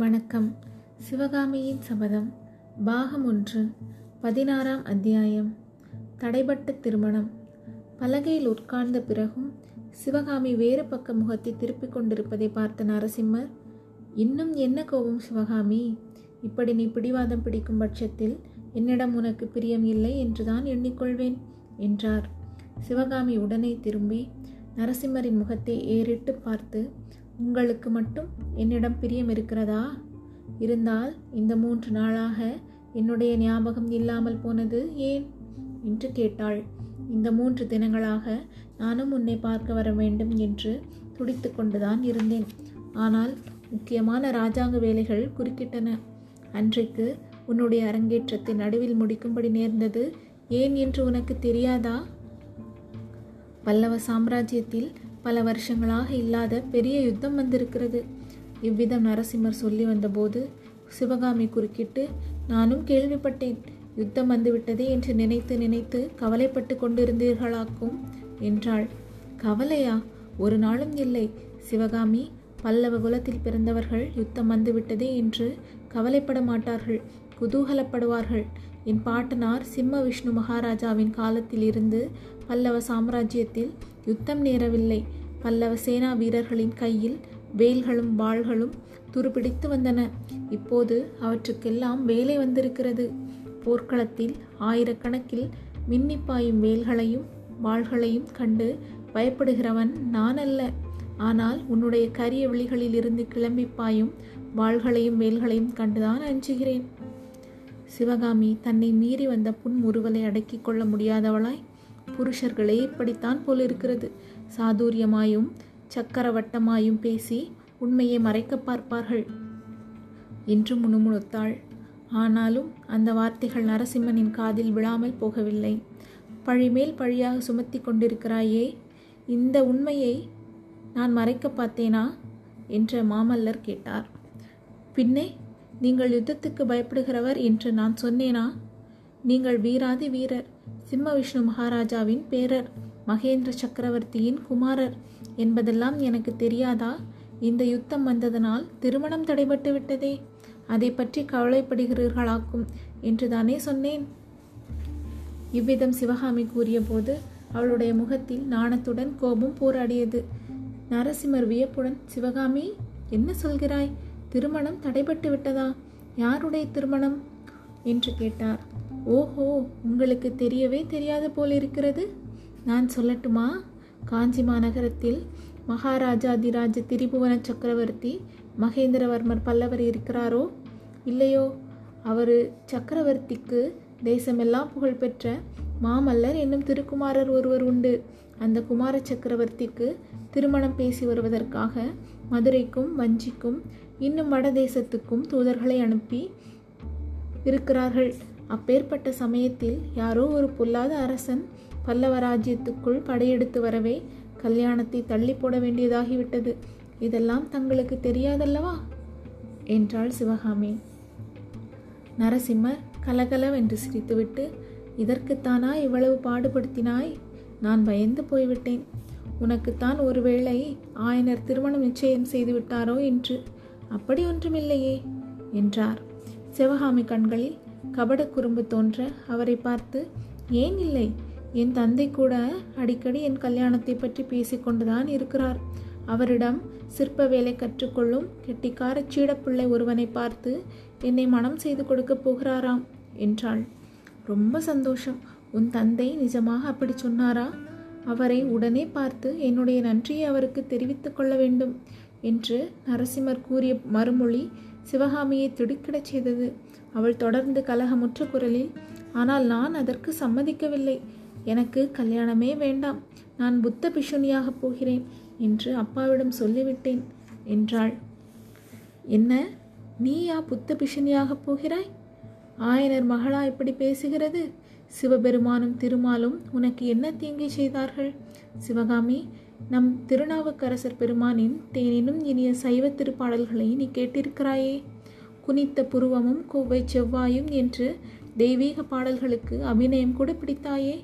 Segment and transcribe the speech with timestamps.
[0.00, 0.46] வணக்கம்.
[0.96, 2.28] சிவகாமியின் சபதம்
[2.84, 3.62] பாகம் ஒன்று
[4.20, 5.48] பதினாறாம் அத்தியாயம்.
[6.20, 7.26] தடைபட்ட திருமணம்.
[8.00, 9.48] பலகையில் உட்கார்ந்த பிறகும்
[10.02, 13.50] சிவகாமி வேறு பக்க முகத்தை திருப்பிக் கொண்டிருப்பதை பார்த்த நரசிம்மர்
[14.14, 15.82] இன்னும் என்ன கோபம் சிவகாமி?
[16.42, 18.36] இப்படி நீ பிடிவாதம் பிடிக்கும் பட்சத்தில்
[18.72, 21.38] என்னிடம் உனக்கு பிரியம் இல்லை என்றுதான் எண்ணிக்கொள்வேன்
[21.78, 22.28] என்றார்.
[22.80, 24.22] சிவகாமி உடனே திரும்பி
[24.76, 26.82] நரசிம்மரின் முகத்தை ஏறிட்டு பார்த்து
[27.40, 29.96] உங்களுக்கு மட்டும் என்னிடம் பிரியம் இருக்கிறதா?
[30.58, 32.56] இருந்தால் இந்த மூன்று நாளாக
[32.92, 35.26] என்னுடைய ஞாபகம் இல்லாமல் போனது ஏன்?
[35.84, 36.62] என்று கேட்டாள்.
[37.10, 38.38] இந்த மூன்று தினங்களாக
[38.78, 40.82] நானும் உன்னை பார்க்க வர வேண்டும் என்று
[41.16, 42.44] துடித்து கொண்டுதான் இருந்தேன்.
[42.92, 43.36] ஆனால்
[43.70, 45.88] முக்கியமான ராஜாங்க வேலைகள் குறுக்கிட்டன.
[46.52, 47.16] அன்றைக்கு
[47.46, 50.14] உன்னுடைய அரங்கேற்றத்தை நடுவில் முடிக்கும்படி நேர்ந்தது
[50.48, 52.04] ஏன் என்று உனக்கு தெரியாதா?
[53.64, 54.90] பல்லவ சாம்ராஜ்யத்தில்
[55.22, 58.04] பல வருஷங்களாக இல்லாத பெரிய யுத்தம் வந்திருக்கிறது.
[58.60, 60.48] இவ்விதம் நரசிம்மர் சொல்லி வந்தபோது
[60.88, 62.08] சிவகாமி குறுக்கிட்டு
[62.48, 63.58] நானும் கேள்விப்பட்டேன்.
[63.96, 67.96] யுத்தம் வந்துவிட்டதே என்று நினைத்து நினைத்து கவலைப்பட்டு கொண்டிருந்தீர்களாக்கும்
[68.40, 68.86] என்றாள்.
[69.36, 70.00] கவலையா?
[70.38, 71.30] ஒரு நாளும் இல்லை.
[71.58, 72.30] சிவகாமி
[72.62, 75.54] பல்லவ குலத்தில் பிறந்தவர்கள் யுத்தம் வந்துவிட்டதே என்று
[75.88, 77.00] கவலைப்பட மாட்டார்கள்.
[77.40, 78.44] குதூகலப்படுவார்கள்.
[78.84, 82.10] என் பாட்டனார் சிம்ம விஷ்ணு மகாராஜாவின் காலத்தில் இருந்து
[82.50, 83.70] பல்லவ சாம்ராஜ்யத்தில்
[84.06, 85.04] யுத்தம் நேரவில்லை.
[85.42, 87.18] பல்லவ சேனா வீரர்களின் கையில்
[87.56, 88.72] வேல்களும் வாள்களும்
[89.10, 90.08] துருப்பிடித்து வந்தன.
[90.50, 93.12] இப்போது அவற்றுக்கெல்லாம் வேலை வந்திருக்கிறது.
[93.64, 95.46] போர்க்களத்தில் ஆயிரக்கணக்கில்
[95.90, 97.26] மின்னிப்பாயும் வேல்களையும்
[97.64, 98.78] வாள்களையும் கண்டு
[99.14, 100.70] பயப்படுகிறவன் நான் அல்ல
[101.16, 104.12] ஆனால் உன்னுடைய கரிய விழிகளில் இருந்து கிளம்பி பாயும்
[104.56, 106.84] வாள்களையும் வேல்களையும் கண்டுதான் அஞ்சுகிறேன்.
[107.84, 111.60] சிவகாமி தன்னை மீறி வந்த புன்முறுவலை அடக்கிக் கொள்ள முடியாதவளாய்
[112.18, 114.10] புருஷர்களே இப்படித்தான் போலிருக்கிறது.
[114.56, 115.48] சாதுரியமாயும்
[115.94, 119.26] சக்கரவட்டமாயும் பேசி உண்மையை மறைக்க பார்ப்பார்கள்.
[120.46, 121.54] என்று முணுமுணுத்தாள்.
[122.10, 125.82] ஆனாலும் அந்த வார்த்தைகள் நரசிம்மனின் காதில் விழாமல் போகவில்லை.
[126.46, 128.76] பழிமேல் பழியாக சுமத்தி கொண்டிருக்கிறாயே
[129.26, 130.28] இந்த உண்மையை
[130.94, 132.04] நான் மறைக்க பார்த்தேனா?
[132.68, 134.06] என்று மாமல்லர் கேட்டார்.
[134.94, 135.36] பின்னே
[135.80, 138.44] நீங்கள் யுத்தத்துக்கு பயப்படுகிறவர் என்று நான் சொன்னேனா?
[139.22, 140.46] நீங்கள் வீராதி வீரர்.
[140.84, 142.70] சிம்ம விஷ்ணு மகாராஜாவின் பேரர்
[143.08, 144.96] மகேந்திர சக்கரவர்த்தியின் குமாரர்
[145.36, 146.96] என்பதெல்லாம் எனக்கு தெரியாதா?
[147.40, 150.20] இந்த யுத்தம் வந்ததனால் திருமணம் தடைபட்டு விட்டதே.
[150.66, 152.64] அதை பற்றி கவலைப்படுகிறீர்களாக்கும்
[153.00, 154.06] என்று தானே சொன்னேன்.
[155.52, 157.18] இவ்விதம் சிவகாமி கூறியபோது
[157.52, 160.24] அவளுடைய முகத்தில் நாணத்துடன் கோபம் போராடியது.
[160.90, 162.72] நரசிம்மர் வியப்புடன் சிவகாமி
[163.10, 163.90] என்ன சொல்கிறாய்?
[164.28, 165.74] திருமணம் தடைபட்டு விட்டதா?
[166.16, 167.22] யாருடைய திருமணம்?
[167.84, 168.58] என்று கேட்டார்.
[169.04, 172.08] ஓஹோ உங்களுக்கு தெரியவே தெரியாது போல் இருக்கிறது.
[172.64, 173.48] நான் சொல்லட்டுமா?
[174.04, 175.18] காஞ்சி மாநகரத்தில்
[175.68, 178.20] மகாராஜாதிராஜ திரிபுவன சக்கரவர்த்தி
[178.60, 180.48] மகேந்திரவர்மர் பல்லவர் இருக்கிறாரோ?
[181.04, 181.56] இல்லையோ
[182.02, 183.72] அவர் சக்கரவர்த்திக்கு
[184.04, 185.38] தேசமெல்லாம் புகழ்பெற்ற
[185.82, 188.02] மாமல்லர் என்னும் திருக்குமாரர் ஒருவர் உண்டு.
[188.38, 189.96] அந்த குமார சக்கரவர்த்திக்கு
[190.30, 191.84] திருமணம் பேசி வருவதற்காக
[192.28, 193.62] மதுரைக்கும் வஞ்சிக்கும்
[193.98, 196.30] இன்னும் வட தேசத்துக்கும் தூதர்களை அனுப்பி
[197.44, 198.14] இருக்கிறார்கள்.
[198.50, 201.42] அப்பேற்பட்ட சமயத்தில் யாரோ ஒரு பொல்லாத அரசன்
[201.84, 204.02] பல்லவ ராஜ்யத்துக்குள் படையெடுத்து வரவே
[204.42, 206.52] கல்யாணத்தை தள்ளி போட வேண்டியதாகிவிட்டது.
[207.00, 208.74] இதெல்லாம் தங்களுக்கு தெரியாதல்லவா?
[209.64, 210.72] என்றாள் சிவகாமி.
[212.18, 214.44] நரசிம்மர் கலகலவென்று சிரித்துவிட்டு
[214.98, 217.12] இதற்குத்தானா இவ்வளவு பாடுபடுத்தினாய்?
[217.60, 218.82] நான் பயந்து போய்விட்டேன்.
[219.40, 223.42] உனக்குத்தான் ஒருவேளை ஆயனர் திருமணம் நிச்சயம் செய்து விட்டாரோ என்று.
[223.88, 224.96] அப்படி ஒன்றுமில்லையே
[225.52, 226.00] என்றார்.
[226.50, 227.56] சிவகாமி கண்களில்
[227.96, 230.00] கபட குறும்பு தோன்ற அவரை பார்த்து
[230.62, 231.06] ஏன் இல்லை?
[231.52, 232.34] என் தந்தை கூட
[232.76, 235.58] அடிக்கடி என் கல்யாணத்தை பற்றி பேசிக்கொண்டுதான் இருக்கிறார்.
[236.06, 236.58] அவரிடம்
[236.96, 240.52] சிற்ப வேலை கற்றுக்கொள்ளும் கெட்டிக்கார சீடப்பிள்ளை ஒருவனை பார்த்து
[241.08, 242.82] என்னை மனம் செய்து கொடுக்க போகிறாராம்
[243.26, 243.62] என்றாள்.
[244.26, 245.18] ரொம்ப சந்தோஷம்.
[245.52, 247.46] உன் தந்தை நிஜமாக அப்படி சொன்னாரா?
[248.04, 251.74] அவரை உடனே பார்த்து என்னுடைய நன்றியை அவருக்கு தெரிவித்துக் கொள்ள வேண்டும்.
[252.20, 254.50] என்று நரசிம்மர் கூறிய மறுமொழி
[254.82, 256.52] சிவகாமியை திடுக்கிடச் செய்தது.
[256.92, 258.70] அவள் தொடர்ந்து கலகமுற்ற குரலில்
[259.12, 261.00] ஆனால் நான் அதற்கு சம்மதிக்கவில்லை.
[261.44, 263.02] எனக்கு கல்யாணமே வேண்டாம்.
[263.36, 265.06] நான் புத்த பிஷுனியாகப் போகிறேன்
[265.38, 267.00] என்று அப்பாவிடம் சொல்லிவிட்டேன்
[267.44, 267.94] என்றாள்.
[269.04, 269.46] என்ன?
[269.98, 271.90] நீயா புத்த பிஷுனியாகப் போகிறாய்?
[272.58, 274.50] ஆயனர் மகளா இப்படி பேசுகிறது?
[274.90, 278.12] சிவபெருமானும் திருமாலும் உனக்கு என்ன தீங்கை செய்தார்கள்?
[278.58, 279.18] சிவகாமி
[279.70, 284.82] நம் திருநாவுக்கரசர் பெருமானின் தேனினும் இனிய சைவ திருப்பாடல்களை நீ கேட்டிருக்கிறாயே.
[285.46, 287.96] குனித்த புருவமும் கோவை செவ்வாயும் என்று
[288.36, 290.96] தெய்வீக பாடல்களுக்கு அபிநயம் கூட பிடித்தாயே.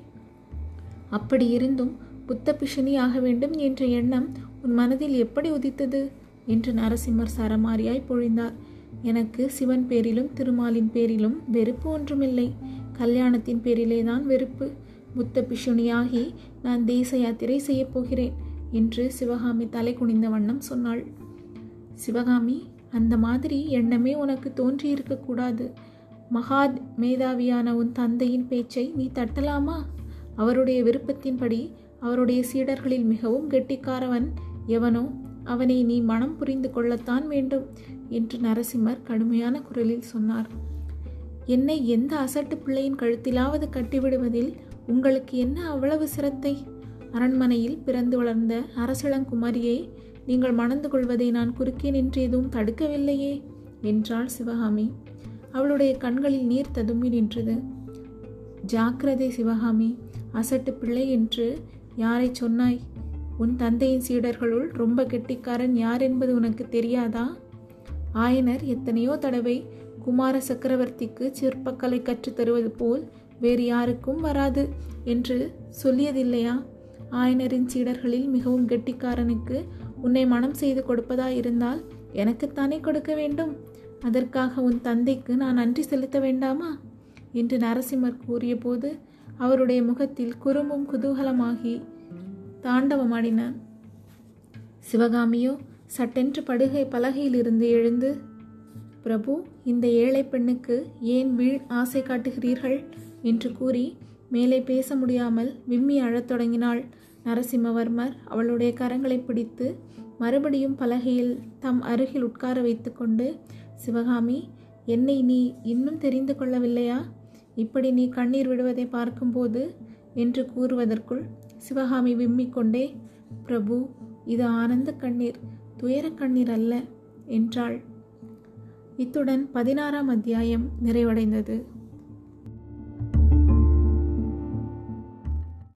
[1.09, 1.93] அப்படி இருந்தும்
[2.25, 4.27] புத்த பிஷனி ஆக வேண்டும் என்ற எண்ணம்
[4.63, 6.01] உன் மனதில் எப்படி உதித்தது?
[6.45, 8.55] என்று நரசிம்மர் சரமாரியாய் பொழிந்தார்.
[9.01, 12.47] எனக்கு சிவன் பேரிலும் திருமாலின் பேரிலும் வெறுப்பு ஒன்றுமில்லை.
[12.97, 14.71] கல்யாணத்தின் பேரிலே தான் வெறுப்பு.
[15.15, 16.33] புத்த பிஷுனியாகி
[16.63, 18.33] நான் தேச யாத்திரை செய்யப் போகிறேன்
[18.71, 21.03] என்று சிவகாமி தலை குனிந்த வண்ணம் சொன்னாள்.
[21.93, 25.71] சிவகாமி அந்த மாதிரி எண்ணமே உனக்கு தோன்றியிருக்கக்கூடாது
[26.33, 29.77] மகாத் மேதாவியான உன் தந்தையின் பேச்சை நீ தட்டலாமா?
[30.35, 34.27] அவருடைய விருப்பத்தின்படி அவருடைய சீடர்களில் மிகவும் கெட்டிக்காரவன்.
[34.65, 35.03] எவனோ
[35.43, 37.65] அவனை நீ மனம் புரிந்து கொள்ளத்தான் வேண்டும்
[38.09, 40.49] என்று நரசிம்மர் கடுமையான குரலில் சொன்னார்.
[41.47, 44.49] என்னை எந்த அசட்டு பிள்ளையின் கழுத்திலாவது கட்டிவிடுவதில்
[44.87, 46.57] உங்களுக்கு என்ன அவ்வளவு சிரத்தை?
[47.11, 49.77] அரண்மனையில் பிறந்து வளர்ந்த அரசளங்குமாரியை
[50.25, 53.41] நீங்கள் மணந்து கொள்வதை நான் குறுக்கே நின்று எதுவும் தடுக்கவில்லையே
[53.81, 54.91] என்றாள் சிவகாமி.
[55.51, 57.55] அவளுடைய கண்களில் நீர் ததும்பி நின்றது.
[58.65, 59.89] ஜாக்கிரதை சிவகாமி
[60.33, 61.47] அசட்டு பிள்ளை என்று
[61.95, 62.79] யாரை சொன்னாய்?
[63.37, 67.37] உன் தந்தையின் சீடர்களுள் ரொம்ப கெட்டிக்காரன் யார் என்பது உனக்கு தெரியாதா?
[68.13, 69.57] ஆயனர் எத்தனையோ தடவை
[70.07, 73.03] குமார சக்கரவர்த்திக்கு சிற்பக்கலை கற்றுத் தருவது போல்
[73.39, 74.69] வேறு யாருக்கும் வராது
[75.03, 75.37] என்று
[75.83, 76.53] சொல்லியதில்லையா?
[77.11, 79.63] ஆயனரின் சீடர்களில் மிகவும் கெட்டிக்காரனுக்கு
[80.01, 81.81] உன்னை மனம் செய்து கொடுப்பதா இருந்தால்
[82.13, 83.55] எனக்குத்தானே கொடுக்க வேண்டும்?
[84.01, 86.79] அதற்காக உன் தந்தைக்கு நான் நன்றி செலுத்த வேண்டாமா?
[87.33, 88.95] என்று நரசிம்மர் கூறியபோது
[89.37, 91.81] அவருடைய முகத்தில் குறும்பும் குதூகலமாகி
[92.63, 93.55] தாண்டவமாடினான்.
[94.91, 98.35] சிவகாமியோ சட்டென்று படுகை பலகையிலிருந்து எழுந்து
[99.07, 99.33] பிரபு
[99.71, 100.75] இந்த ஏழை பெண்ணுக்கு
[101.15, 102.79] ஏன் வீண் ஆசை காட்டுகிறீர்கள்?
[103.29, 103.85] என்று கூறி
[104.35, 106.81] மேலே பேச முடியாமல் விம்மி அழத் தொடங்கினாள்.
[107.25, 109.67] நரசிம்மவர்மர் அவளுடைய கரங்களை பிடித்து
[110.21, 111.33] மறுபடியும் பலகையில்
[111.63, 113.25] தம் அருகில் உட்கார வைத்துக்கொண்டு
[113.83, 114.37] சிவகாமி
[114.95, 115.39] என்னை நீ
[115.71, 116.99] இன்னும் தெரிந்து கொள்ளவில்லையா?
[117.63, 119.61] இப்படி நீ கண்ணீர் விடுவதை பார்க்கும்போது
[120.23, 121.23] என்று கூறுவதற்குள்
[121.65, 122.85] சிவகாமி விம்மிக்கொண்டே
[123.47, 123.77] பிரபு
[124.33, 125.39] இது ஆனந்த கண்ணீர்
[125.81, 126.73] துயர கண்ணீர் அல்ல
[127.37, 127.77] என்றாள்.
[128.97, 131.63] இத்துடன் பதினாறாம் அத்தியாயம் நிறைவடைந்தது.